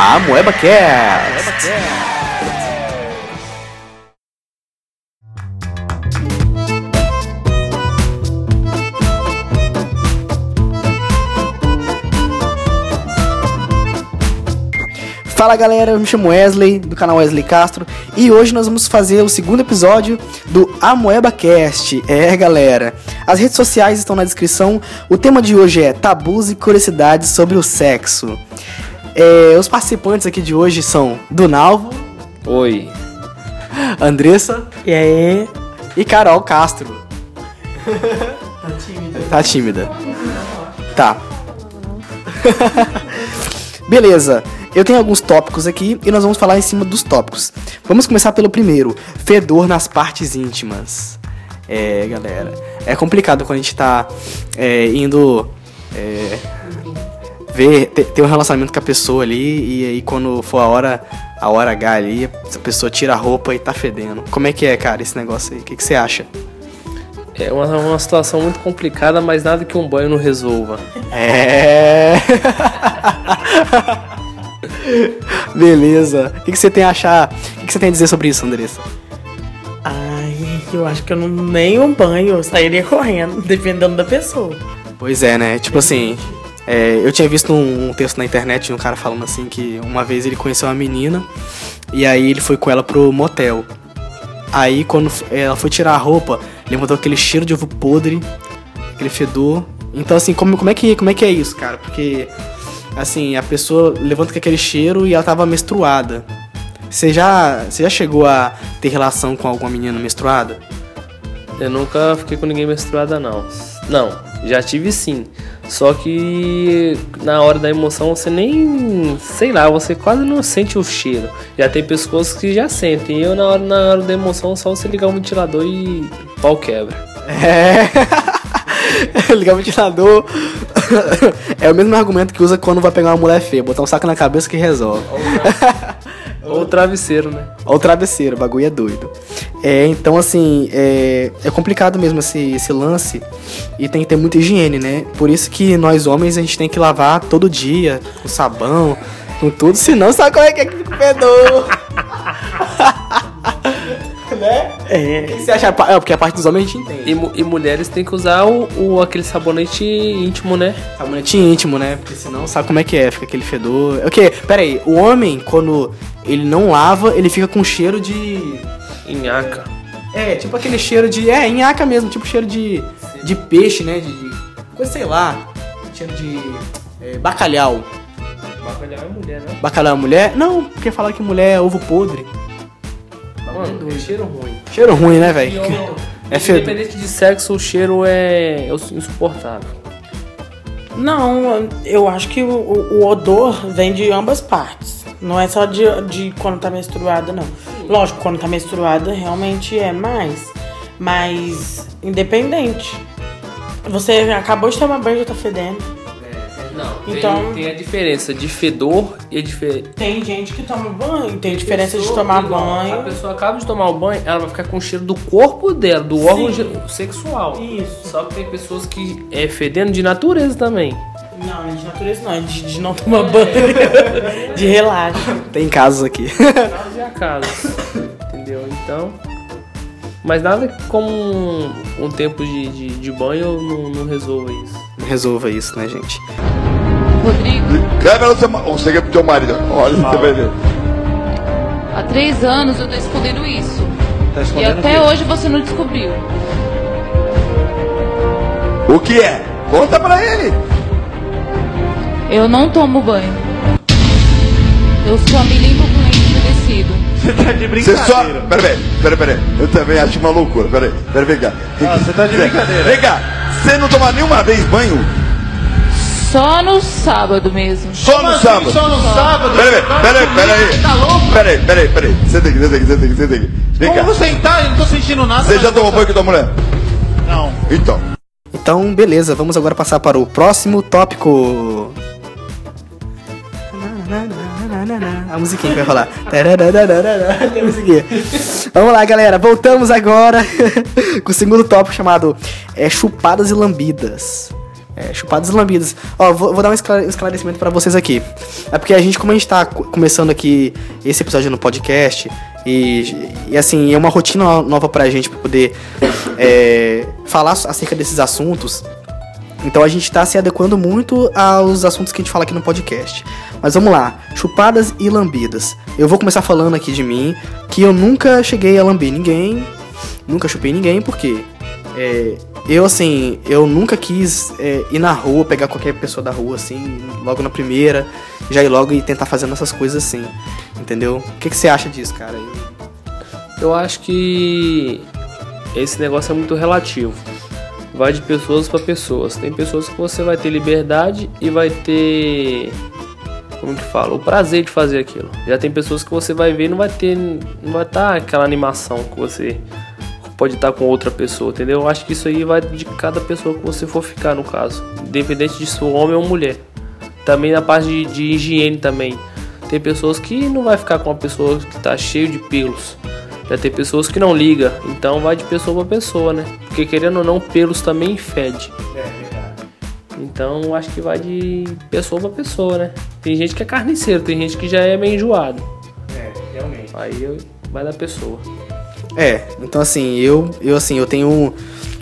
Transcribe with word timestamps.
A 0.00 0.20
Moeba 0.20 0.52
Cast. 0.52 1.68
Fala 15.34 15.56
galera, 15.56 15.90
eu 15.90 15.98
me 15.98 16.06
chamo 16.06 16.28
Wesley, 16.28 16.78
do 16.78 16.94
canal 16.94 17.16
Wesley 17.16 17.42
Castro, 17.42 17.84
e 18.16 18.30
hoje 18.30 18.54
nós 18.54 18.66
vamos 18.66 18.86
fazer 18.86 19.20
o 19.22 19.28
segundo 19.28 19.60
episódio 19.62 20.16
do 20.46 20.72
Amoeba 20.80 21.32
Cast. 21.32 22.00
É 22.06 22.36
galera, 22.36 22.94
as 23.26 23.40
redes 23.40 23.56
sociais 23.56 23.98
estão 23.98 24.14
na 24.14 24.22
descrição. 24.22 24.80
O 25.10 25.18
tema 25.18 25.42
de 25.42 25.56
hoje 25.56 25.82
é 25.82 25.92
tabus 25.92 26.50
e 26.50 26.54
curiosidades 26.54 27.30
sobre 27.30 27.56
o 27.56 27.64
sexo. 27.64 28.38
É, 29.20 29.58
os 29.58 29.66
participantes 29.66 30.28
aqui 30.28 30.40
de 30.40 30.54
hoje 30.54 30.80
são 30.80 31.18
Dunalvo, 31.28 31.90
Oi. 32.46 32.88
Andressa 34.00 34.68
E 34.86 34.94
aí? 34.94 35.48
e 35.96 36.04
Carol 36.04 36.40
Castro. 36.42 36.96
Tá 39.28 39.42
tímida. 39.42 39.90
Tá. 40.94 41.16
Beleza. 43.88 44.44
Eu 44.72 44.84
tenho 44.84 44.98
alguns 44.98 45.20
tópicos 45.20 45.66
aqui 45.66 45.98
e 46.04 46.10
nós 46.12 46.22
vamos 46.22 46.38
falar 46.38 46.56
em 46.56 46.62
cima 46.62 46.84
dos 46.84 47.02
tópicos. 47.02 47.52
Vamos 47.84 48.06
começar 48.06 48.30
pelo 48.32 48.48
primeiro: 48.48 48.94
fedor 49.24 49.66
nas 49.66 49.88
partes 49.88 50.36
íntimas. 50.36 51.18
É, 51.68 52.06
galera. 52.06 52.54
É 52.86 52.94
complicado 52.94 53.44
quando 53.44 53.58
a 53.58 53.62
gente 53.62 53.74
tá 53.74 54.06
é, 54.56 54.86
indo 54.86 55.50
é, 55.94 56.38
ver, 57.54 57.86
ter, 57.86 58.04
ter 58.04 58.22
um 58.22 58.26
relacionamento 58.26 58.72
com 58.72 58.78
a 58.78 58.82
pessoa 58.82 59.22
ali 59.22 59.82
e 59.82 59.86
aí 59.86 60.02
quando 60.02 60.42
for 60.42 60.58
a 60.58 60.66
hora, 60.66 61.02
a 61.40 61.48
hora 61.48 61.70
H 61.72 61.92
ali, 61.92 62.24
a 62.24 62.58
pessoa 62.58 62.90
tira 62.90 63.14
a 63.14 63.16
roupa 63.16 63.54
e 63.54 63.58
tá 63.58 63.72
fedendo. 63.72 64.24
Como 64.30 64.46
é 64.46 64.52
que 64.52 64.66
é, 64.66 64.76
cara, 64.76 65.02
esse 65.02 65.16
negócio 65.16 65.54
aí? 65.54 65.60
O 65.60 65.64
que, 65.64 65.76
que 65.76 65.84
você 65.84 65.94
acha? 65.94 66.26
É 67.34 67.52
uma, 67.52 67.66
uma 67.66 67.98
situação 67.98 68.42
muito 68.42 68.58
complicada, 68.58 69.20
mas 69.20 69.44
nada 69.44 69.64
que 69.64 69.78
um 69.78 69.88
banho 69.88 70.08
não 70.08 70.16
resolva. 70.16 70.78
É. 71.12 72.14
Beleza. 75.54 76.32
O 76.38 76.44
que, 76.44 76.52
que 76.52 76.58
você 76.58 76.70
tem 76.70 76.82
a 76.82 76.90
achar? 76.90 77.28
O 77.28 77.60
que, 77.60 77.66
que 77.66 77.72
você 77.72 77.78
tem 77.78 77.90
a 77.90 77.92
dizer 77.92 78.08
sobre 78.08 78.28
isso, 78.28 78.44
Andressa? 78.44 78.80
Ai, 79.84 80.34
eu 80.72 80.84
acho 80.84 81.04
que 81.04 81.12
eu 81.12 81.16
não 81.16 81.28
nem 81.28 81.78
um 81.78 81.94
banho, 81.94 82.30
eu 82.30 82.42
sairia 82.42 82.82
correndo, 82.82 83.40
dependendo 83.46 83.94
da 83.94 84.04
pessoa. 84.04 84.56
Pois 84.98 85.22
é, 85.22 85.38
né? 85.38 85.60
Tipo 85.60 85.78
assim, 85.78 86.18
é, 86.70 87.00
eu 87.02 87.10
tinha 87.10 87.26
visto 87.26 87.50
um, 87.50 87.88
um 87.88 87.94
texto 87.94 88.18
na 88.18 88.26
internet 88.26 88.66
de 88.66 88.74
um 88.74 88.76
cara 88.76 88.94
falando 88.94 89.24
assim 89.24 89.46
que 89.46 89.80
uma 89.82 90.04
vez 90.04 90.26
ele 90.26 90.36
conheceu 90.36 90.68
uma 90.68 90.74
menina 90.74 91.24
e 91.94 92.04
aí 92.04 92.30
ele 92.30 92.42
foi 92.42 92.58
com 92.58 92.70
ela 92.70 92.82
pro 92.82 93.10
motel. 93.10 93.64
Aí 94.52 94.84
quando 94.84 95.10
ela 95.30 95.56
foi 95.56 95.70
tirar 95.70 95.94
a 95.94 95.96
roupa, 95.96 96.38
levantou 96.70 96.94
aquele 96.94 97.16
cheiro 97.16 97.46
de 97.46 97.54
ovo 97.54 97.66
podre, 97.66 98.20
aquele 98.92 99.08
fedor. 99.08 99.64
Então 99.94 100.14
assim, 100.14 100.34
como, 100.34 100.58
como, 100.58 100.68
é, 100.68 100.74
que, 100.74 100.94
como 100.94 101.08
é 101.08 101.14
que 101.14 101.24
é 101.24 101.30
isso, 101.30 101.56
cara? 101.56 101.78
Porque 101.78 102.28
assim, 102.94 103.34
a 103.34 103.42
pessoa 103.42 103.94
levanta 103.98 104.30
com 104.30 104.38
aquele 104.38 104.58
cheiro 104.58 105.06
e 105.06 105.14
ela 105.14 105.24
tava 105.24 105.46
menstruada. 105.46 106.22
Você 106.90 107.14
já, 107.14 107.64
você 107.64 107.82
já 107.82 107.88
chegou 107.88 108.26
a 108.26 108.52
ter 108.78 108.90
relação 108.90 109.34
com 109.36 109.48
alguma 109.48 109.70
menina 109.70 109.98
menstruada? 109.98 110.58
Eu 111.58 111.70
nunca 111.70 112.14
fiquei 112.16 112.36
com 112.36 112.44
ninguém 112.44 112.66
menstruada, 112.66 113.18
não. 113.18 113.46
Não, 113.88 114.10
já 114.44 114.62
tive 114.62 114.92
sim. 114.92 115.24
Só 115.68 115.92
que 115.92 116.98
na 117.22 117.42
hora 117.42 117.58
da 117.58 117.68
emoção 117.68 118.16
você 118.16 118.30
nem. 118.30 119.18
sei 119.20 119.52
lá, 119.52 119.68
você 119.68 119.94
quase 119.94 120.24
não 120.24 120.42
sente 120.42 120.78
o 120.78 120.84
cheiro. 120.84 121.28
Já 121.58 121.68
tem 121.68 121.84
pessoas 121.84 122.32
que 122.32 122.54
já 122.54 122.68
sentem. 122.68 123.20
Eu 123.20 123.36
na 123.36 123.44
hora, 123.44 123.62
na 123.62 123.76
hora 123.90 124.02
da 124.02 124.12
emoção 124.14 124.56
só 124.56 124.70
você 124.70 124.88
ligar 124.88 125.08
o 125.08 125.12
ventilador 125.12 125.64
e 125.64 126.08
pau 126.40 126.56
quebra. 126.56 126.96
É. 127.28 127.88
Ligar 129.34 129.54
o 129.54 129.56
ventilador. 129.58 130.24
é 131.60 131.70
o 131.70 131.74
mesmo 131.74 131.94
argumento 131.94 132.32
que 132.32 132.42
usa 132.42 132.56
quando 132.56 132.80
vai 132.80 132.90
pegar 132.90 133.10
uma 133.10 133.18
mulher 133.18 133.40
feia. 133.40 133.62
Botar 133.62 133.82
um 133.82 133.86
saco 133.86 134.06
na 134.06 134.16
cabeça 134.16 134.48
que 134.48 134.56
resolve. 134.56 135.04
Ou 136.48 136.62
o 136.62 136.66
travesseiro, 136.66 137.30
né? 137.30 137.44
Olha 137.64 137.76
o 137.76 137.78
travesseiro, 137.78 138.36
o 138.36 138.38
bagulho 138.38 138.66
é 138.66 138.70
doido. 138.70 139.10
É, 139.62 139.86
então 139.86 140.16
assim, 140.16 140.68
é, 140.72 141.30
é 141.44 141.50
complicado 141.50 141.98
mesmo 141.98 142.18
esse, 142.18 142.52
esse 142.52 142.72
lance. 142.72 143.22
E 143.78 143.88
tem 143.88 144.02
que 144.02 144.08
ter 144.08 144.16
muita 144.16 144.38
higiene, 144.38 144.78
né? 144.78 145.04
Por 145.16 145.30
isso 145.30 145.50
que 145.50 145.76
nós 145.76 146.06
homens 146.06 146.36
a 146.38 146.40
gente 146.40 146.56
tem 146.56 146.68
que 146.68 146.78
lavar 146.78 147.20
todo 147.20 147.48
dia, 147.48 148.00
com 148.22 148.28
sabão, 148.28 148.96
com 149.40 149.50
tudo, 149.50 149.76
senão 149.76 150.12
sabe 150.12 150.32
como 150.32 150.46
é 150.46 150.52
que 150.52 150.60
é 150.60 150.66
que 150.66 150.76
fica 150.76 150.96
fedor. 150.96 151.68
né? 154.38 154.72
É. 154.88 155.20
O 155.24 155.36
que 155.36 155.42
você 155.42 155.50
acha? 155.52 155.66
É, 155.66 155.72
porque 155.72 156.12
a 156.12 156.18
parte 156.18 156.34
dos 156.36 156.46
homens 156.46 156.64
a 156.64 156.72
gente 156.72 156.78
entende. 156.82 157.10
E, 157.34 157.40
e 157.40 157.44
mulheres 157.44 157.88
têm 157.88 158.04
que 158.04 158.14
usar 158.14 158.44
o, 158.44 158.68
o- 158.76 159.02
aquele 159.02 159.24
sabonete 159.24 159.84
íntimo, 159.84 160.56
né? 160.56 160.74
Sabonete 160.96 161.36
íntimo, 161.36 161.78
né? 161.78 161.96
Porque 161.96 162.14
senão 162.14 162.46
sabe 162.46 162.66
como 162.66 162.78
é 162.78 162.84
que 162.84 162.96
é, 162.96 163.10
fica 163.10 163.24
aquele 163.26 163.42
fedor. 163.44 164.04
O 164.06 164.10
quê? 164.10 164.32
Pera 164.46 164.62
aí, 164.62 164.80
o 164.86 164.94
homem, 164.94 165.40
quando 165.40 165.92
ele 166.24 166.44
não 166.44 166.70
lava, 166.70 167.14
ele 167.16 167.28
fica 167.28 167.46
com 167.48 167.62
cheiro 167.62 168.00
de. 168.00 168.60
Inhaca. 169.06 169.64
É, 170.14 170.34
tipo 170.36 170.56
aquele 170.56 170.78
cheiro 170.78 171.08
de. 171.08 171.28
É, 171.30 171.48
nhaca 171.50 171.84
mesmo, 171.84 172.08
tipo 172.10 172.26
cheiro 172.26 172.46
de. 172.46 172.82
de 173.24 173.34
peixe, 173.34 173.82
né? 173.84 174.00
De. 174.00 174.12
de 174.12 174.36
coisa, 174.76 174.90
sei 174.92 175.04
lá. 175.04 175.36
Cheiro 175.94 176.12
de. 176.14 176.38
é, 177.02 177.18
bacalhau. 177.18 177.82
Bacalhau 178.64 179.04
é 179.04 179.08
mulher, 179.20 179.40
né? 179.40 179.58
Bacalhau 179.62 179.94
é 179.96 179.98
mulher? 179.98 180.32
Não, 180.36 180.64
porque 180.64 180.90
falar 180.90 181.12
que 181.12 181.22
mulher 181.22 181.56
é 181.56 181.60
ovo 181.60 181.78
podre. 181.78 182.26
Mano, 183.58 183.88
é 183.88 183.98
cheiro 183.98 184.24
ruim. 184.24 184.54
Cheiro 184.72 184.94
ruim, 184.94 185.18
né, 185.18 185.32
velho? 185.32 185.60
É 186.30 186.38
fedor. 186.38 186.60
Independente 186.60 186.98
de 186.98 187.08
sexo, 187.08 187.54
o 187.54 187.58
cheiro 187.58 188.04
é 188.04 188.68
insuportável. 188.92 189.70
Não, 190.96 191.66
eu 191.84 192.06
acho 192.08 192.28
que 192.28 192.42
o, 192.42 192.50
o- 192.50 192.98
o 193.00 193.06
odor 193.06 193.66
vem 193.70 193.92
de 193.94 194.10
ambas 194.10 194.38
partes. 194.40 195.06
Não 195.22 195.40
é 195.40 195.48
só 195.48 195.64
de, 195.64 195.84
de 196.08 196.34
quando 196.40 196.60
tá 196.60 196.68
menstruada, 196.70 197.32
não. 197.32 197.44
Lógico, 197.88 198.20
quando 198.20 198.38
tá 198.38 198.46
menstruada 198.46 199.12
realmente 199.12 199.78
é 199.78 199.90
mais. 199.92 200.52
Mas 200.98 201.86
independente. 202.02 202.94
Você 203.88 204.12
acabou 204.36 204.68
de 204.68 204.78
tomar 204.78 204.98
banho 204.98 205.16
e 205.16 205.18
já 205.20 205.24
tá 205.24 205.34
fedendo. 205.34 205.78
Não, 206.78 207.14
Então- 207.14 207.44
tem, 207.52 207.64
tem 207.64 207.66
a 207.70 207.74
diferença 207.74 208.32
de 208.32 208.48
fedor 208.48 209.16
e 209.30 209.38
a 209.38 209.42
diferença. 209.42 209.88
Tem 209.96 210.24
gente 210.24 210.52
que 210.52 210.62
toma 210.62 210.90
banho, 210.90 211.38
tem 211.38 211.56
diferença 211.56 211.98
de 211.98 212.08
tomar 212.12 212.38
A 212.38 212.42
banho. 212.42 213.02
pessoa 213.04 213.32
acaba 213.32 213.58
de 213.58 213.66
tomar 213.66 213.88
o 213.90 213.94
banho, 213.98 214.22
ela 214.24 214.38
vai 214.40 214.48
ficar 214.48 214.64
com 214.64 214.76
o 214.76 214.80
cheiro 214.80 215.04
do 215.04 215.14
corpo 215.14 215.72
dela, 215.74 216.02
do 216.04 216.24
órgão 216.26 216.52
ge- 216.52 216.66
sexual. 216.88 217.60
Isso. 217.60 218.08
Só 218.08 218.24
que 218.24 218.34
tem 218.36 218.44
pessoas 218.50 218.86
que 218.86 219.26
é 219.30 219.48
fedendo 219.48 219.92
de 219.92 220.02
natureza 220.02 220.54
também. 220.56 220.96
Não, 221.44 221.68
é 221.68 221.74
de 221.74 221.84
natureza 221.84 222.22
não, 222.22 222.32
é 222.32 222.40
de, 222.40 222.62
de 222.62 222.80
não 222.80 222.94
tomar 222.94 223.22
banho. 223.24 223.46
de 224.56 224.66
relaxo. 224.66 225.36
Tem 225.52 225.68
casos 225.68 226.02
aqui. 226.02 226.28
Casos 226.28 226.96
e 226.96 227.00
acasos. 227.00 227.64
entendeu? 228.34 228.64
Então. 228.84 229.12
Mas 230.24 230.42
nada 230.42 230.76
como 230.88 231.08
um, 231.08 231.72
um 232.00 232.10
tempo 232.10 232.44
de, 232.44 232.68
de, 232.68 232.88
de 232.88 233.12
banho 233.12 233.62
não, 233.62 233.88
não 233.90 234.04
resolva 234.06 234.50
isso. 234.52 234.74
Resolva 235.06 235.48
isso, 235.48 235.78
né, 235.78 235.88
gente? 235.88 236.18
Rodrigo, 237.32 237.66
Revela 238.02 238.32
o 238.32 238.36
seu, 238.36 238.48
você 238.48 238.96
é 238.96 239.00
pro 239.00 239.10
teu 239.10 239.22
marido. 239.24 239.54
Olha, 239.70 239.94
você 239.94 240.16
vai 240.16 240.32
ver. 240.32 240.50
há 241.96 242.02
três 242.04 242.42
anos 242.44 242.78
eu 242.80 242.88
tô 242.88 242.94
escondendo 242.96 243.44
isso. 243.46 243.86
Tá 244.34 244.40
E 244.40 244.44
escondendo 244.44 244.78
até 244.78 244.98
o 244.98 245.02
quê? 245.02 245.08
hoje 245.10 245.24
você 245.24 245.48
não 245.48 245.60
descobriu. 245.60 246.10
O 248.88 248.98
que 249.00 249.20
é? 249.20 249.42
Conta 249.70 250.00
pra 250.00 250.22
ele. 250.24 250.52
Eu 252.30 252.48
não 252.48 252.70
tomo 252.70 253.02
banho. 253.02 253.32
Eu 255.06 255.18
só 255.28 255.38
me 255.44 255.54
limpo 255.58 255.82
com 255.82 256.02
leite 256.02 256.18
umedecido. 256.30 256.94
Você 257.18 257.32
tá 257.32 257.52
de 257.52 257.66
Você 257.66 257.96
só. 257.96 258.22
brincadeira. 258.24 258.40
Pera, 258.48 258.62
pera, 258.62 258.76
pera, 259.02 259.16
pera. 259.16 259.40
Eu 259.58 259.68
também 259.68 259.98
acho 259.98 260.18
uma 260.18 260.30
loucura. 260.30 260.68
Pera 260.68 260.86
aí, 260.86 260.92
pera, 261.12 261.24
vem 261.24 261.38
cá. 261.38 261.52
Ah, 261.82 261.96
você 261.98 262.12
tá 262.12 262.26
de 262.26 262.36
brincadeira. 262.36 262.82
Vem 262.84 263.00
cá. 263.00 263.20
Você 263.62 263.76
não 263.78 263.88
toma 263.88 264.12
nenhuma 264.12 264.42
vez 264.42 264.60
banho? 264.66 264.98
Só 266.30 266.62
no 266.62 266.80
sábado 266.82 267.50
mesmo. 267.50 267.94
Só 267.94 268.12
Como 268.12 268.28
no 268.28 268.34
assim, 268.34 268.42
sábado. 268.42 268.70
Só 268.70 268.88
no 268.88 269.02
sábado? 269.14 269.56
Pera 269.56 269.76
aí, 269.76 269.82
pera 270.02 270.18
aí, 270.18 270.26
pera 270.34 270.52
aí. 270.52 270.82
Tá 270.82 270.94
louco? 270.94 271.32
Pera 271.32 271.48
aí, 271.50 271.58
pera 271.58 271.80
aí, 271.80 271.88
pera 271.88 272.06
aí. 272.06 272.16
Senta 272.28 272.48
aqui, 272.48 272.58
senta 272.58 272.76
aqui, 272.76 272.86
senta 272.86 273.04
aqui, 273.04 273.14
senta 273.16 273.34
aqui. 273.34 273.50
Vem 273.72 273.94
cá. 273.94 274.00
Como 274.00 274.14
sentar? 274.14 274.64
Eu 274.64 274.70
não 274.70 274.76
tô 274.76 274.84
sentindo 274.84 275.26
nada. 275.26 275.44
Você 275.44 275.58
já 275.58 275.72
tomou 275.72 275.90
banho 275.90 276.06
com 276.06 276.12
tua 276.12 276.22
mulher? 276.22 276.48
Não. 277.26 277.50
Então. 277.70 277.98
Então, 278.52 278.94
beleza, 278.94 279.34
vamos 279.34 279.56
agora 279.56 279.74
passar 279.74 280.00
para 280.00 280.18
o 280.18 280.26
próximo 280.26 280.82
tópico. 280.82 281.94
A 285.30 285.38
musiquinha 285.38 285.72
que 285.72 285.80
vai 285.80 285.88
rolar. 285.88 286.08
Tem 286.30 287.62
a 287.62 287.64
musiquinha. 287.64 288.04
Vamos 288.74 288.92
lá, 288.92 289.04
galera. 289.06 289.38
Voltamos 289.38 289.90
agora 289.90 290.44
com 291.24 291.30
o 291.30 291.34
segundo 291.34 291.64
tópico 291.64 291.94
chamado 291.94 292.36
é, 292.76 292.90
chupadas 292.90 293.50
e 293.50 293.54
lambidas. 293.54 294.50
É, 295.00 295.14
chupadas 295.14 295.48
e 295.48 295.52
lambidas. 295.52 295.94
Ó, 296.18 296.32
vou, 296.32 296.52
vou 296.52 296.60
dar 296.62 296.70
um 296.70 296.72
esclare- 296.72 297.06
esclarecimento 297.06 297.56
pra 297.58 297.70
vocês 297.70 297.94
aqui. 297.94 298.20
É 298.72 298.78
porque 298.78 298.92
a 298.92 298.98
gente, 299.00 299.16
como 299.16 299.30
a 299.30 299.34
gente 299.34 299.46
tá 299.46 299.64
co- 299.64 299.84
começando 299.84 300.30
aqui 300.30 300.74
esse 301.04 301.22
episódio 301.22 301.50
no 301.52 301.56
podcast, 301.58 302.28
e, 302.66 303.30
e 303.46 303.56
assim, 303.56 303.94
é 303.94 303.96
uma 303.96 304.08
rotina 304.08 304.42
no- 304.44 304.62
nova 304.62 304.88
pra 304.88 305.08
gente 305.08 305.30
pra 305.30 305.38
poder 305.38 305.76
é, 306.36 307.06
falar 307.26 307.52
acerca 307.52 307.94
desses 307.94 308.18
assuntos. 308.18 308.82
Então 309.64 309.82
a 309.82 309.88
gente 309.88 310.10
tá 310.10 310.24
se 310.26 310.36
adequando 310.38 310.76
muito 310.78 311.30
aos 311.34 311.84
assuntos 311.84 312.12
que 312.12 312.20
a 312.20 312.24
gente 312.24 312.30
fala 312.32 312.42
aqui 312.44 312.54
no 312.54 312.60
podcast. 312.62 313.24
Mas 313.62 313.74
vamos 313.74 313.90
lá, 313.92 314.18
chupadas 314.34 314.94
e 314.98 315.08
lambidas. 315.10 315.76
Eu 315.98 316.08
vou 316.08 316.18
começar 316.18 316.42
falando 316.42 316.74
aqui 316.74 316.92
de 316.92 317.02
mim, 317.02 317.34
que 317.68 317.82
eu 317.82 317.92
nunca 317.92 318.42
cheguei 318.42 318.78
a 318.78 318.84
lamber 318.84 319.12
ninguém, 319.12 319.64
nunca 320.26 320.46
chupei 320.48 320.72
ninguém, 320.72 321.00
porque 321.02 321.44
é, 322.00 322.38
eu 322.68 322.84
assim, 322.84 323.40
eu 323.44 323.66
nunca 323.66 323.96
quis 323.96 324.54
é, 324.60 324.84
ir 324.92 325.00
na 325.00 325.10
rua, 325.10 325.44
pegar 325.44 325.66
qualquer 325.66 325.92
pessoa 325.94 326.22
da 326.22 326.30
rua 326.30 326.54
assim, 326.54 327.00
logo 327.24 327.42
na 327.42 327.50
primeira, 327.50 328.06
já 328.52 328.62
ir 328.62 328.68
logo 328.68 328.92
e 328.92 329.02
tentar 329.02 329.26
fazendo 329.26 329.52
essas 329.52 329.72
coisas 329.72 330.04
assim, 330.04 330.24
entendeu? 330.78 331.16
O 331.16 331.38
que, 331.40 331.50
que 331.50 331.56
você 331.56 331.68
acha 331.68 331.88
disso, 331.88 332.14
cara? 332.14 332.38
Eu 333.60 333.74
acho 333.74 333.98
que 334.00 335.02
esse 335.74 336.00
negócio 336.00 336.30
é 336.30 336.34
muito 336.36 336.54
relativo. 336.54 337.12
Vai 337.92 338.12
de 338.12 338.22
pessoas 338.22 338.68
para 338.68 338.78
pessoas. 338.78 339.34
Tem 339.34 339.52
pessoas 339.52 339.88
que 339.88 339.98
você 339.98 340.22
vai 340.22 340.36
ter 340.36 340.50
liberdade 340.50 341.28
e 341.40 341.50
vai 341.50 341.68
ter 341.68 342.70
como 343.60 343.74
que 343.74 343.82
fala, 343.82 344.14
o 344.14 344.20
prazer 344.20 344.62
de 344.64 344.70
fazer 344.70 345.00
aquilo. 345.00 345.28
Já 345.48 345.58
tem 345.58 345.68
pessoas 345.68 346.04
que 346.04 346.10
você 346.10 346.32
vai 346.32 346.52
ver 346.52 346.66
e 346.66 346.68
não 346.68 346.76
vai 346.76 346.88
ter 346.88 347.16
não 347.16 347.72
vai 347.72 347.82
estar 347.82 348.16
aquela 348.16 348.44
animação 348.44 349.02
que 349.02 349.18
você 349.18 349.60
pode 350.38 350.54
estar 350.54 350.72
com 350.72 350.84
outra 350.84 351.10
pessoa, 351.10 351.50
entendeu? 351.50 351.80
Eu 351.80 351.88
acho 351.88 352.06
que 352.06 352.12
isso 352.12 352.28
aí 352.28 352.44
vai 352.44 352.60
de 352.60 352.84
cada 352.84 353.20
pessoa 353.20 353.58
que 353.58 353.66
você 353.66 353.86
for 353.88 354.02
ficar 354.02 354.36
no 354.36 354.44
caso, 354.44 354.84
independente 355.04 355.58
de 355.58 355.66
se 355.66 355.76
for 355.76 355.92
homem 355.92 356.14
ou 356.14 356.24
mulher. 356.26 356.56
Também 357.26 357.50
na 357.50 357.60
parte 357.60 357.88
de, 357.88 358.04
de 358.06 358.22
higiene 358.22 358.78
também. 358.78 359.18
Tem 359.68 359.80
pessoas 359.80 360.18
que 360.18 360.48
não 360.48 360.62
vai 360.62 360.78
ficar 360.78 361.00
com 361.00 361.10
uma 361.10 361.16
pessoa 361.16 361.58
que 361.58 361.78
tá 361.80 361.96
cheio 361.96 362.28
de 362.28 362.38
pelos. 362.38 362.96
Já 363.50 363.58
tem 363.58 363.70
pessoas 363.70 364.08
que 364.08 364.20
não 364.20 364.34
liga, 364.34 364.72
então 364.86 365.20
vai 365.20 365.34
de 365.34 365.42
pessoa 365.44 365.84
para 365.84 365.96
pessoa, 365.96 366.32
né? 366.32 366.44
Porque 366.68 366.86
querendo 366.86 367.18
ou 367.18 367.24
não, 367.24 367.40
pelos 367.40 367.82
também 367.82 368.16
fede. 368.16 368.72
Então 370.18 370.60
eu 370.62 370.74
acho 370.74 370.90
que 370.90 371.00
vai 371.00 371.18
de 371.18 371.64
pessoa 371.90 372.20
para 372.20 372.30
pessoa, 372.30 372.78
né? 372.78 372.92
Tem 373.20 373.34
gente 373.34 373.54
que 373.54 373.62
é 373.62 373.66
carniceiro, 373.66 374.22
tem 374.22 374.38
gente 374.38 374.56
que 374.56 374.68
já 374.68 374.80
é 374.80 374.96
meio 374.96 375.16
enjoado. 375.16 375.62
É, 376.16 376.32
realmente. 376.54 376.92
Aí 376.94 377.38
vai 377.72 377.84
da 377.84 377.92
pessoa. 377.92 378.38
É, 379.18 379.42
então 379.60 379.80
assim, 379.80 380.14
eu, 380.20 380.48
eu 380.60 380.76
assim, 380.76 380.96
eu 380.96 381.04
tenho 381.04 381.28
um, 381.28 381.52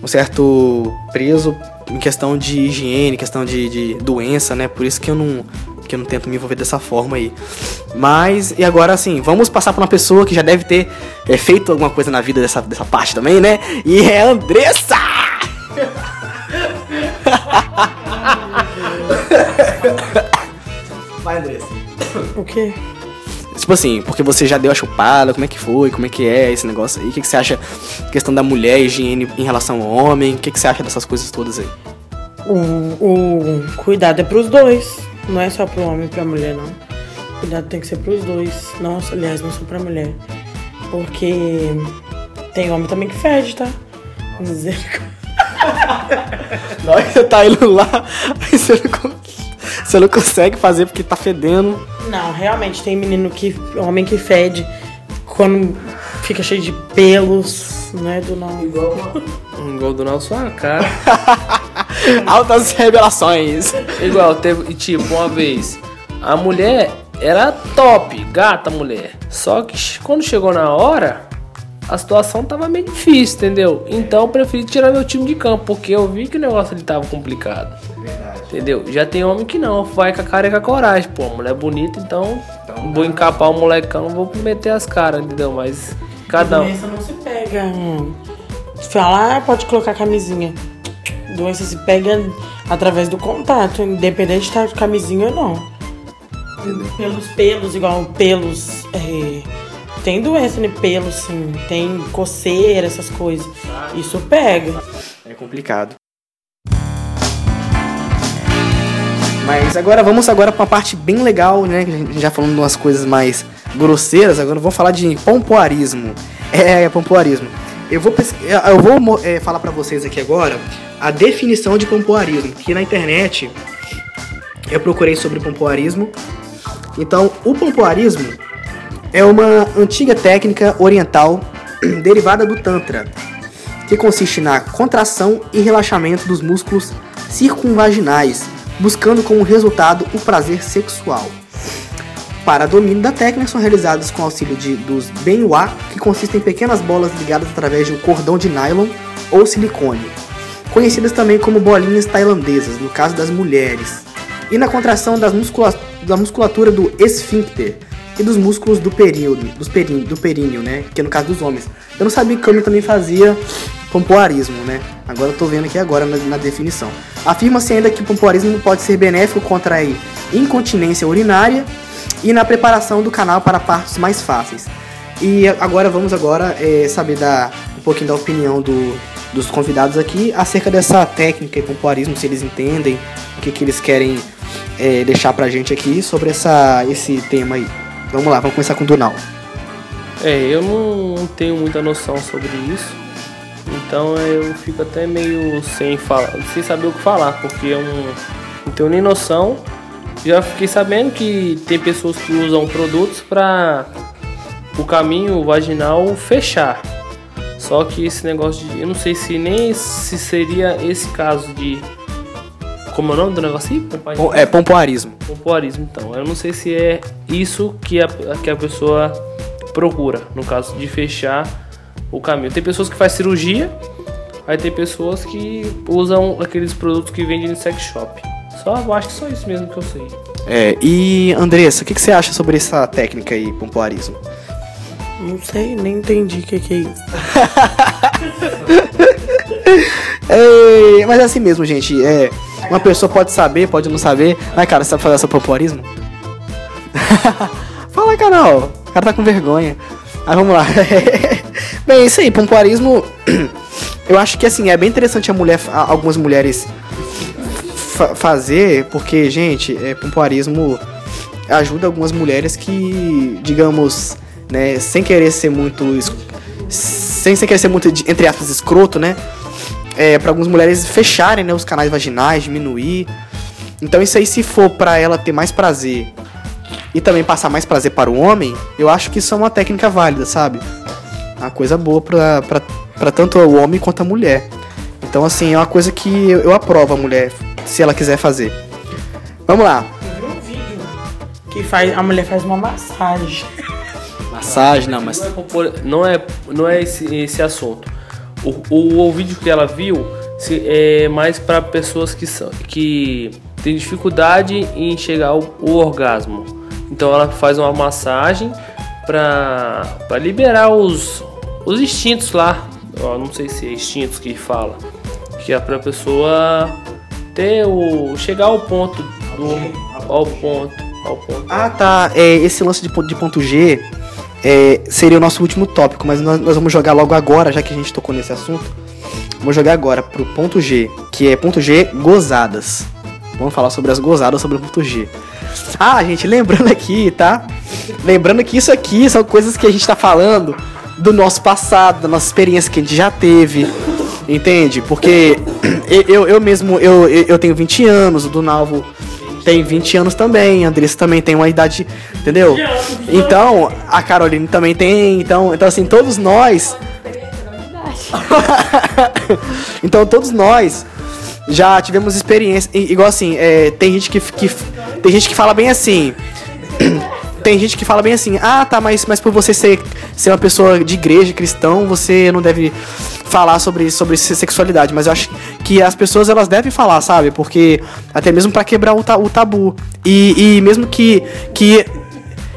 um 0.02 0.06
certo 0.06 0.92
preso 1.10 1.56
em 1.90 1.98
questão 1.98 2.36
de 2.36 2.60
higiene, 2.60 3.16
questão 3.16 3.42
de, 3.42 3.70
de 3.70 3.94
doença, 3.94 4.54
né? 4.54 4.68
Por 4.68 4.84
isso 4.84 5.00
que 5.00 5.10
eu 5.10 5.14
não 5.14 5.42
que 5.88 5.94
eu 5.94 6.00
não 6.00 6.04
tento 6.04 6.28
me 6.28 6.34
envolver 6.36 6.56
dessa 6.56 6.78
forma 6.78 7.16
aí. 7.16 7.32
Mas 7.94 8.52
e 8.58 8.62
agora 8.62 8.92
assim, 8.92 9.22
vamos 9.22 9.48
passar 9.48 9.72
para 9.72 9.80
uma 9.80 9.88
pessoa 9.88 10.26
que 10.26 10.34
já 10.34 10.42
deve 10.42 10.64
ter 10.64 10.88
é, 11.26 11.38
feito 11.38 11.72
alguma 11.72 11.88
coisa 11.88 12.10
na 12.10 12.20
vida 12.20 12.38
dessa, 12.38 12.60
dessa 12.60 12.84
parte 12.84 13.14
também, 13.14 13.40
né? 13.40 13.60
E 13.82 14.00
é 14.00 14.20
a 14.20 14.26
Andressa. 14.26 14.96
Vai, 21.22 21.38
Andressa. 21.38 21.66
O 22.36 22.44
quê? 22.44 22.74
Tipo 23.56 23.72
assim, 23.72 24.02
porque 24.02 24.22
você 24.22 24.46
já 24.46 24.58
deu 24.58 24.70
a 24.70 24.74
chupada, 24.74 25.32
como 25.32 25.44
é 25.44 25.48
que 25.48 25.58
foi, 25.58 25.90
como 25.90 26.06
é 26.06 26.08
que 26.08 26.26
é 26.26 26.52
esse 26.52 26.66
negócio 26.66 27.00
aí? 27.00 27.08
O 27.08 27.12
que, 27.12 27.20
que 27.20 27.26
você 27.26 27.36
acha 27.36 27.58
questão 28.12 28.32
da 28.32 28.42
mulher, 28.42 28.78
higiene 28.80 29.28
em 29.36 29.44
relação 29.44 29.82
ao 29.82 29.88
homem? 29.88 30.34
O 30.34 30.38
que, 30.38 30.50
que 30.50 30.60
você 30.60 30.68
acha 30.68 30.82
dessas 30.82 31.04
coisas 31.04 31.30
todas 31.30 31.58
aí? 31.58 31.68
O, 32.46 32.54
o 33.00 33.64
cuidado 33.76 34.20
é 34.20 34.24
pros 34.24 34.48
dois. 34.48 34.98
Não 35.28 35.40
é 35.40 35.50
só 35.50 35.66
pro 35.66 35.82
homem 35.82 36.06
e 36.06 36.08
pra 36.08 36.24
mulher, 36.24 36.54
não. 36.54 36.64
O 36.64 37.40
cuidado 37.40 37.66
tem 37.66 37.80
que 37.80 37.86
ser 37.86 37.96
pros 37.96 38.24
dois. 38.24 38.72
Nossa, 38.80 39.14
aliás, 39.14 39.40
não 39.40 39.50
só 39.50 39.64
pra 39.64 39.78
mulher. 39.78 40.12
Porque 40.90 41.34
tem 42.54 42.70
homem 42.70 42.86
também 42.86 43.08
que 43.08 43.16
fede, 43.16 43.56
tá? 43.56 43.68
Misericórdia. 44.38 45.16
Na 46.84 46.92
hora 46.92 47.02
que 47.02 47.12
você 47.12 47.24
tá 47.24 47.44
indo 47.44 47.68
lá, 47.68 48.04
aí 48.40 48.58
não, 49.02 49.12
você 49.84 50.00
não 50.00 50.08
consegue 50.08 50.56
fazer 50.56 50.86
porque 50.86 51.02
tá 51.02 51.16
fedendo. 51.16 51.78
Não, 52.08 52.32
realmente 52.32 52.82
tem 52.82 52.96
menino 52.96 53.30
que. 53.30 53.54
homem 53.76 54.04
que 54.04 54.18
fede 54.18 54.66
quando 55.26 55.76
fica 56.22 56.42
cheio 56.42 56.62
de 56.62 56.72
pelos, 56.94 57.90
né? 57.94 58.20
Do 58.20 58.36
não. 58.36 58.62
Um 59.58 59.78
gol 59.78 59.92
do 59.92 60.04
nosso 60.04 60.28
sua 60.28 60.50
cara. 60.50 60.86
Altas 62.26 62.72
revelações. 62.72 63.72
Igual, 64.00 64.36
teve, 64.36 64.70
e 64.70 64.74
tipo, 64.74 65.02
uma 65.14 65.28
vez, 65.28 65.78
a 66.22 66.36
mulher 66.36 66.90
era 67.20 67.52
top, 67.52 68.22
gata 68.24 68.70
mulher. 68.70 69.12
Só 69.28 69.62
que 69.62 69.76
quando 70.00 70.22
chegou 70.22 70.52
na 70.52 70.74
hora, 70.74 71.28
a 71.88 71.96
situação 71.96 72.44
tava 72.44 72.68
meio 72.68 72.84
difícil, 72.84 73.36
entendeu? 73.36 73.84
Então 73.88 74.22
eu 74.22 74.28
preferi 74.28 74.64
tirar 74.64 74.92
meu 74.92 75.04
time 75.04 75.24
de 75.24 75.34
campo, 75.34 75.64
porque 75.64 75.92
eu 75.92 76.08
vi 76.08 76.26
que 76.26 76.36
o 76.36 76.40
negócio 76.40 76.74
ali 76.74 76.82
tava 76.82 77.06
complicado. 77.06 77.76
Entendeu? 78.46 78.84
Já 78.88 79.04
tem 79.04 79.24
homem 79.24 79.44
que 79.44 79.58
não, 79.58 79.84
vai 79.84 80.14
com 80.14 80.20
a 80.20 80.24
cara 80.24 80.46
e 80.46 80.50
com 80.50 80.56
a 80.56 80.60
coragem. 80.60 81.10
Pô, 81.10 81.24
a 81.24 81.28
mulher 81.28 81.50
é 81.50 81.54
bonita, 81.54 81.98
então, 81.98 82.40
vou 82.94 83.04
encapar 83.04 83.50
o 83.50 83.58
molecão, 83.58 84.08
vou 84.08 84.30
meter 84.36 84.70
as 84.70 84.86
caras, 84.86 85.24
entendeu? 85.24 85.52
Mas 85.52 85.96
cada 86.28 86.60
um. 86.60 86.64
Doença 86.64 86.86
não 86.86 87.00
se 87.00 87.12
pega. 87.14 87.62
Se 88.76 88.88
falar, 88.90 89.36
ah, 89.36 89.40
pode 89.40 89.66
colocar 89.66 89.94
camisinha. 89.94 90.54
Doença 91.36 91.64
se 91.64 91.76
pega 91.84 92.22
através 92.70 93.08
do 93.08 93.18
contato, 93.18 93.82
independente 93.82 94.42
de 94.42 94.48
estar 94.48 94.66
de 94.66 94.74
camisinha 94.74 95.28
ou 95.28 95.34
não. 95.34 95.76
Pelos 96.96 97.26
pelos, 97.28 97.74
igual 97.74 98.04
pelos. 98.16 98.84
é, 98.92 99.42
tem 100.02 100.22
doença 100.22 100.60
de 100.60 100.68
pelo, 100.68 101.10
sim. 101.10 101.52
Tem 101.68 101.98
coceira, 102.12 102.86
essas 102.86 103.10
coisas. 103.10 103.46
Isso 103.94 104.20
pega. 104.20 104.80
É 105.24 105.34
complicado. 105.34 105.96
Mas 109.46 109.76
agora 109.76 110.02
vamos 110.02 110.28
agora 110.28 110.50
pra 110.50 110.62
uma 110.62 110.66
parte 110.66 110.96
bem 110.96 111.22
legal, 111.22 111.64
né? 111.66 111.80
A 111.80 111.84
gente 111.84 112.18
já 112.20 112.30
falando 112.30 112.58
umas 112.58 112.74
coisas 112.74 113.04
mais 113.04 113.44
grosseiras, 113.76 114.40
agora 114.40 114.58
vamos 114.58 114.74
falar 114.74 114.90
de 114.90 115.16
pompoarismo. 115.24 116.12
É, 116.52 116.88
pompoarismo. 116.88 117.46
Eu 117.90 118.00
vou, 118.00 118.10
pes- 118.10 118.34
eu 118.68 118.78
vou 118.80 119.20
é, 119.22 119.38
falar 119.38 119.60
pra 119.60 119.70
vocês 119.70 120.04
aqui 120.04 120.20
agora 120.20 120.58
a 121.00 121.10
definição 121.12 121.78
de 121.78 121.86
pompoarismo, 121.86 122.52
que 122.52 122.74
na 122.74 122.82
internet 122.82 123.48
eu 124.70 124.80
procurei 124.80 125.14
sobre 125.14 125.38
pompoarismo. 125.38 126.10
Então, 126.98 127.30
o 127.44 127.54
pompoarismo 127.54 128.26
é 129.12 129.24
uma 129.24 129.68
antiga 129.78 130.14
técnica 130.16 130.74
oriental 130.80 131.40
derivada 132.02 132.44
do 132.44 132.60
Tantra, 132.60 133.04
que 133.86 133.96
consiste 133.96 134.40
na 134.40 134.58
contração 134.58 135.40
e 135.52 135.60
relaxamento 135.60 136.26
dos 136.26 136.40
músculos 136.40 136.92
circunvaginais, 137.28 138.44
buscando 138.78 139.22
como 139.22 139.42
resultado 139.42 140.06
o 140.12 140.18
prazer 140.18 140.62
sexual. 140.62 141.26
Para 142.44 142.66
domínio 142.66 143.02
da 143.02 143.10
técnica, 143.10 143.48
são 143.50 143.60
realizados 143.60 144.10
com 144.10 144.22
auxílio 144.22 144.54
de, 144.56 144.76
dos 144.76 145.06
benhua, 145.22 145.68
que 145.92 145.98
consistem 145.98 146.40
em 146.40 146.44
pequenas 146.44 146.80
bolas 146.80 147.10
ligadas 147.18 147.48
através 147.48 147.88
de 147.88 147.92
um 147.92 147.98
cordão 147.98 148.38
de 148.38 148.48
nylon 148.48 148.86
ou 149.32 149.44
silicone, 149.44 150.06
conhecidas 150.72 151.10
também 151.10 151.38
como 151.38 151.58
bolinhas 151.58 152.06
tailandesas, 152.06 152.78
no 152.80 152.88
caso 152.88 153.16
das 153.16 153.30
mulheres, 153.30 154.04
e 154.50 154.58
na 154.58 154.68
contração 154.68 155.18
muscula- 155.34 155.74
da 156.04 156.16
musculatura 156.16 156.70
do 156.70 156.92
esfíncter 157.00 157.78
e 158.16 158.22
dos 158.22 158.36
músculos 158.36 158.78
do 158.78 158.92
período, 158.92 159.44
dos 159.58 159.66
perin, 159.66 160.04
do 160.04 160.16
períneo, 160.16 160.62
né? 160.62 160.84
Que 160.94 161.00
é 161.00 161.04
no 161.04 161.10
caso 161.10 161.26
dos 161.26 161.42
homens. 161.42 161.64
Eu 161.98 162.04
não 162.04 162.10
sabia 162.10 162.36
que 162.36 162.46
o 162.46 162.50
homem 162.50 162.62
também 162.62 162.80
fazia 162.80 163.36
pompoarismo, 163.96 164.62
né? 164.64 164.78
Agora 165.08 165.30
eu 165.30 165.36
tô 165.38 165.46
vendo 165.46 165.64
aqui 165.64 165.78
agora 165.78 166.04
na, 166.04 166.18
na 166.18 166.36
definição. 166.36 166.90
Afirma-se 167.24 167.72
ainda 167.72 167.88
que 167.88 168.02
o 168.02 168.04
pompoarismo 168.04 168.60
pode 168.60 168.82
ser 168.82 168.98
benéfico 168.98 169.40
contra 169.40 169.76
a 169.76 170.36
incontinência 170.36 171.08
urinária 171.08 171.64
e 172.22 172.30
na 172.30 172.44
preparação 172.44 173.02
do 173.02 173.10
canal 173.10 173.40
para 173.40 173.58
partos 173.58 173.96
mais 173.96 174.20
fáceis. 174.20 174.66
E 175.22 175.48
agora 175.48 175.88
vamos 175.88 176.12
agora 176.12 176.54
é, 176.60 176.86
saber 176.88 177.16
da, 177.16 177.50
um 177.78 177.80
pouquinho 177.80 178.08
da 178.08 178.14
opinião 178.14 178.60
do, 178.60 178.94
dos 179.32 179.46
convidados 179.46 179.96
aqui 179.96 180.30
acerca 180.36 180.70
dessa 180.70 181.06
técnica 181.06 181.58
e 181.58 181.62
pompoarismo, 181.62 182.14
se 182.14 182.26
eles 182.26 182.42
entendem, 182.42 182.98
o 183.38 183.40
que, 183.40 183.50
que 183.50 183.64
eles 183.64 183.80
querem 183.80 184.18
é, 184.78 185.04
deixar 185.04 185.32
pra 185.32 185.48
gente 185.48 185.72
aqui 185.72 186.02
sobre 186.02 186.28
essa, 186.28 186.84
esse 186.86 187.22
tema 187.30 187.54
aí. 187.54 187.66
Vamos 188.12 188.26
lá, 188.26 188.40
vamos 188.40 188.54
começar 188.54 188.74
com 188.74 188.84
o 188.84 188.86
Dunal. 188.86 189.14
É, 190.22 190.36
eu 190.38 190.60
não 190.60 191.26
tenho 191.28 191.56
muita 191.56 191.80
noção 191.80 192.18
sobre 192.18 192.50
isso. 192.70 193.05
Então 193.86 194.16
eu 194.18 194.52
fico 194.54 194.82
até 194.82 195.06
meio 195.06 195.62
sem 195.62 195.96
falar, 195.96 196.32
sem 196.52 196.62
saber 196.62 196.88
o 196.88 196.92
que 196.92 196.98
falar, 197.00 197.40
porque 197.40 197.66
eu 197.66 197.82
não, 197.82 198.04
não 198.66 198.72
tenho 198.74 198.88
nem 198.88 199.00
noção. 199.00 199.56
Já 200.24 200.42
fiquei 200.42 200.66
sabendo 200.66 201.12
que 201.12 201.60
tem 201.68 201.78
pessoas 201.78 202.16
que 202.16 202.32
usam 202.32 202.66
produtos 202.66 203.20
para 203.20 203.86
o 204.76 204.84
caminho 204.84 205.44
vaginal 205.44 206.04
fechar. 206.16 206.82
Só 207.58 207.84
que 207.84 208.04
esse 208.04 208.24
negócio 208.26 208.66
de. 208.66 208.80
Eu 208.80 208.88
não 208.88 208.94
sei 208.94 209.14
se 209.14 209.38
nem 209.38 209.72
se 209.72 210.18
seria 210.18 210.76
esse 210.84 211.08
caso 211.08 211.52
de 211.54 211.78
Como 212.94 213.12
é 213.12 213.14
o 213.14 213.16
nome 213.18 213.34
do 213.34 213.42
negócio 213.42 213.72
aí? 213.72 213.80
Pompa- 213.80 214.12
Pom- 214.14 214.34
É 214.34 214.44
pompoarismo. 214.46 215.12
Pompoarismo, 215.26 215.88
então. 215.90 216.12
Eu 216.14 216.24
não 216.24 216.34
sei 216.34 216.52
se 216.52 216.74
é 216.74 217.00
isso 217.28 217.74
que 217.82 218.00
a, 218.00 218.08
que 218.42 218.50
a 218.50 218.56
pessoa 218.56 219.12
procura, 219.72 220.22
no 220.34 220.44
caso 220.44 220.74
de 220.76 220.86
fechar 220.86 221.46
o 222.10 222.20
caminho. 222.20 222.52
Tem 222.52 222.62
pessoas 222.62 222.88
que 222.88 222.96
fazem 222.96 223.18
cirurgia, 223.18 223.70
aí 224.46 224.56
tem 224.56 224.70
pessoas 224.70 225.24
que 225.24 225.70
usam 225.88 226.38
aqueles 226.40 226.72
produtos 226.72 227.10
que 227.10 227.24
vendem 227.24 227.48
no 227.48 227.56
sex 227.56 227.82
shop. 227.82 228.22
Só, 228.62 228.76
eu 228.76 228.92
acho 228.92 229.08
que 229.08 229.14
só 229.14 229.28
isso 229.28 229.46
mesmo 229.46 229.68
que 229.68 229.76
eu 229.76 229.82
sei. 229.82 230.06
É, 230.46 230.76
e 230.80 231.32
Andressa, 231.34 231.82
o 231.82 231.86
que, 231.86 231.94
que 231.94 232.00
você 232.00 232.12
acha 232.12 232.32
sobre 232.32 232.56
essa 232.56 232.86
técnica 232.86 233.34
aí, 233.34 233.52
pompoarismo? 233.52 234.16
Não 235.20 235.38
sei, 235.42 235.76
nem 235.76 235.98
entendi 235.98 236.40
o 236.40 236.42
que, 236.42 236.60
que 236.60 236.74
é 236.74 236.76
isso. 236.78 237.02
É, 240.28 241.06
mas 241.06 241.20
é 241.20 241.24
assim 241.24 241.40
mesmo, 241.40 241.64
gente. 241.64 242.04
É, 242.04 242.30
uma 242.68 242.80
pessoa 242.80 243.10
pode 243.10 243.30
saber, 243.30 243.68
pode 243.68 243.88
não 243.88 243.98
saber. 243.98 244.36
Mas, 244.54 244.68
cara, 244.68 244.84
você 244.84 244.90
sabe 244.90 245.02
fazer 245.02 245.18
seu 245.18 245.28
pompoarismo? 245.28 245.82
Fala, 247.90 248.16
canal. 248.16 248.72
O 248.86 248.92
cara 248.92 249.06
tá 249.06 249.12
com 249.12 249.22
vergonha. 249.22 249.76
Mas 250.26 250.34
vamos 250.34 250.52
lá. 250.52 250.66
bem, 251.86 251.98
é 252.00 252.06
isso 252.06 252.20
aí, 252.20 252.30
pompoarismo. 252.30 253.04
Eu 254.08 254.18
acho 254.18 254.38
que 254.38 254.46
assim, 254.46 254.70
é 254.70 254.76
bem 254.76 254.88
interessante 254.88 255.30
a 255.30 255.34
mulher, 255.34 255.58
algumas 255.72 256.16
mulheres 256.16 256.66
fa- 257.74 258.14
fazer, 258.14 258.84
porque, 258.86 259.28
gente, 259.30 259.76
é, 259.76 259.94
pompoarismo 259.96 260.78
ajuda 261.48 261.86
algumas 261.88 262.12
mulheres 262.12 262.54
que, 262.54 263.40
digamos, 263.42 264.16
né, 264.50 264.78
sem 264.78 265.02
querer 265.02 265.30
ser 265.32 265.50
muito. 265.50 265.84
Sem, 266.68 267.34
sem 267.34 267.48
querer 267.48 267.58
ser 267.58 267.68
muito, 267.68 267.88
entre 267.88 268.26
aspas, 268.28 268.48
escroto, 268.48 268.98
né? 268.98 269.16
É, 269.96 270.18
para 270.18 270.30
algumas 270.30 270.46
mulheres 270.48 270.86
fecharem 270.86 271.44
né, 271.44 271.52
os 271.52 271.64
canais 271.64 271.90
vaginais, 271.90 272.44
diminuir. 272.44 273.08
Então, 273.82 274.00
isso 274.00 274.16
aí, 274.18 274.26
se 274.26 274.42
for 274.42 274.70
pra 274.70 274.98
ela 274.98 275.18
ter 275.18 275.32
mais 275.32 275.50
prazer 275.50 276.06
e 276.94 277.00
também 277.00 277.24
passar 277.24 277.48
mais 277.50 277.64
prazer 277.64 277.90
para 277.92 278.08
o 278.10 278.16
homem, 278.18 278.54
eu 278.78 278.88
acho 278.88 279.10
que 279.10 279.18
isso 279.18 279.34
é 279.34 279.36
uma 279.36 279.50
técnica 279.50 279.88
válida, 279.90 280.24
sabe? 280.26 280.60
Uma 281.38 281.50
coisa 281.50 281.76
boa 281.76 282.00
pra, 282.00 282.42
pra, 282.42 282.60
pra 282.98 283.10
tanto 283.10 283.38
o 283.38 283.56
homem 283.62 283.78
quanto 283.78 284.00
a 284.02 284.04
mulher. 284.04 284.48
Então, 285.02 285.24
assim, 285.24 285.54
é 285.54 285.58
uma 285.58 285.66
coisa 285.66 285.92
que 285.92 286.30
eu, 286.30 286.40
eu 286.40 286.52
aprovo 286.54 286.94
a 286.94 286.96
mulher, 286.96 287.32
se 287.64 287.82
ela 287.82 287.94
quiser 287.94 288.16
fazer. 288.16 288.52
Vamos 289.46 289.64
lá. 289.64 289.84
Eu 290.20 290.28
vi 290.28 290.36
um 290.36 290.40
vídeo 290.40 290.80
que 291.50 291.62
faz, 291.62 291.96
a 291.96 292.02
mulher 292.02 292.24
faz 292.24 292.42
uma 292.44 292.56
massagem. 292.56 293.44
Massagem, 294.32 294.88
não, 294.90 295.00
mas. 295.00 295.20
Não 295.20 295.26
é, 295.64 295.72
não 295.84 296.06
é, 296.06 296.22
não 296.48 296.68
é 296.68 296.82
esse, 296.82 297.14
esse 297.14 297.40
assunto. 297.42 297.90
O, 298.44 298.54
o, 298.74 299.08
o 299.08 299.12
vídeo 299.12 299.36
que 299.36 299.48
ela 299.48 299.66
viu 299.66 300.06
se- 300.38 300.62
é 300.66 301.08
mais 301.08 301.38
para 301.38 301.62
pessoas 301.62 302.14
que, 302.14 302.26
são, 302.26 302.50
que 302.50 303.30
têm 303.62 303.76
dificuldade 303.76 304.66
em 304.74 304.96
chegar 304.98 305.28
ao, 305.28 305.54
ao 305.66 305.74
orgasmo. 305.74 306.44
Então 306.90 307.12
ela 307.12 307.28
faz 307.28 307.58
uma 307.58 307.72
massagem 307.72 308.52
para 309.06 310.18
liberar 310.20 310.68
os, 310.68 311.22
os 311.66 311.80
instintos 311.80 312.32
lá. 312.32 312.66
Ó, 313.02 313.18
não 313.18 313.30
sei 313.30 313.48
se 313.48 313.66
é 313.66 313.72
instintos 313.72 314.18
que 314.18 314.34
fala. 314.34 314.78
Que 315.44 315.52
é 315.52 315.58
pra 315.58 315.78
pessoa 315.78 316.70
ter 317.34 317.66
o. 317.66 318.16
chegar 318.16 318.46
ao 318.46 318.60
ponto 318.60 319.02
do. 319.36 320.08
ao 320.08 320.24
ponto. 320.24 320.74
Ao 321.04 321.16
ponto. 321.16 321.44
Ah, 321.48 321.68
tá. 321.68 322.10
É, 322.14 322.36
esse 322.36 322.64
lance 322.64 322.80
de 322.80 322.88
ponto, 322.88 323.08
de 323.08 323.14
ponto 323.14 323.42
G 323.42 323.80
é, 324.42 324.80
seria 324.88 325.18
o 325.18 325.20
nosso 325.20 325.42
último 325.42 325.66
tópico, 325.66 326.06
mas 326.06 326.20
nós, 326.20 326.40
nós 326.40 326.54
vamos 326.54 326.72
jogar 326.72 326.92
logo 326.92 327.14
agora, 327.14 327.52
já 327.52 327.60
que 327.62 327.74
a 327.74 327.76
gente 327.76 327.92
tocou 327.92 328.14
nesse 328.14 328.32
assunto. 328.32 328.64
Vamos 329.38 329.54
jogar 329.54 329.72
agora 329.72 330.02
pro 330.02 330.24
ponto 330.34 330.60
G, 330.60 330.90
que 331.12 331.28
é 331.28 331.36
ponto 331.36 331.60
G 331.60 331.84
gozadas. 331.94 332.86
Vamos 333.38 333.52
falar 333.52 333.70
sobre 333.70 333.92
as 333.92 333.98
gozadas 333.98 334.40
sobre 334.40 334.56
o 334.56 334.60
ponto 334.60 334.82
G. 334.82 335.08
Ah, 335.78 336.02
gente, 336.02 336.26
lembrando 336.26 336.70
aqui, 336.70 337.10
tá? 337.10 337.46
Lembrando 338.04 338.42
que 338.42 338.56
isso 338.56 338.72
aqui 338.72 339.08
são 339.10 339.22
coisas 339.22 339.56
que 339.56 339.66
a 339.66 339.70
gente 339.70 339.86
tá 339.86 339.94
falando 339.94 340.56
do 340.98 341.12
nosso 341.12 341.42
passado, 341.42 342.02
da 342.02 342.08
nossa 342.08 342.26
experiência 342.26 342.70
que 342.70 342.80
a 342.80 342.82
gente 342.82 342.94
já 342.94 343.10
teve. 343.10 343.66
Entende? 344.28 344.82
Porque 344.82 345.38
eu, 346.08 346.26
eu 346.26 346.40
mesmo, 346.40 346.78
eu, 346.78 347.08
eu 347.08 347.38
tenho 347.38 347.54
20 347.54 347.86
anos, 347.86 348.24
o 348.24 348.28
Donalvo 348.28 348.84
tem 349.46 349.62
20 349.62 349.96
anos 349.98 350.14
também, 350.14 350.64
Andressa 350.64 350.98
também 350.98 351.22
tem 351.22 351.36
uma 351.36 351.48
idade, 351.48 351.86
entendeu? 352.16 352.56
Então, 353.08 353.70
a 353.86 354.02
Caroline 354.02 354.48
também 354.48 354.74
tem, 354.74 355.20
então, 355.20 355.54
então 355.54 355.68
assim, 355.68 355.84
todos 355.84 356.18
nós, 356.18 356.76
então 359.84 360.04
todos 360.04 360.32
nós 360.32 360.84
já 361.48 361.80
tivemos 361.80 362.16
experiência, 362.16 362.68
igual 362.74 363.06
assim, 363.06 363.36
é, 363.38 363.70
tem 363.70 363.92
gente 363.92 364.10
que, 364.10 364.18
que 364.18 364.50
tem 365.00 365.12
gente 365.12 365.28
que 365.28 365.34
fala 365.36 365.54
bem 365.54 365.70
assim, 365.70 366.12
tem 367.46 367.56
gente 367.60 367.76
que 367.78 367.84
fala 367.84 368.02
bem 368.02 368.12
assim, 368.12 368.40
ah 368.42 368.64
tá, 368.64 368.80
mas, 368.80 369.06
mas 369.06 369.20
por 369.20 369.30
você 369.30 369.54
ser, 369.54 369.80
ser 370.16 370.30
uma 370.30 370.38
pessoa 370.38 370.82
de 370.82 370.94
igreja, 370.94 371.32
cristão, 371.32 371.86
você 371.86 372.32
não 372.32 372.42
deve 372.42 372.72
falar 373.26 373.60
sobre, 373.60 373.88
sobre 373.88 374.16
se- 374.16 374.34
sexualidade. 374.34 374.92
Mas 374.92 375.06
eu 375.06 375.12
acho 375.12 375.30
que 375.62 375.80
as 375.80 375.94
pessoas 375.94 376.28
elas 376.28 376.48
devem 376.48 376.72
falar, 376.72 377.00
sabe? 377.00 377.30
Porque 377.30 377.80
até 378.12 378.32
mesmo 378.32 378.50
pra 378.50 378.64
quebrar 378.64 378.94
o, 378.94 379.04
ta- 379.04 379.16
o 379.16 379.28
tabu. 379.30 379.76
E, 380.04 380.56
e 380.56 380.60
mesmo 380.60 380.88
que, 380.88 381.22
que. 381.54 381.86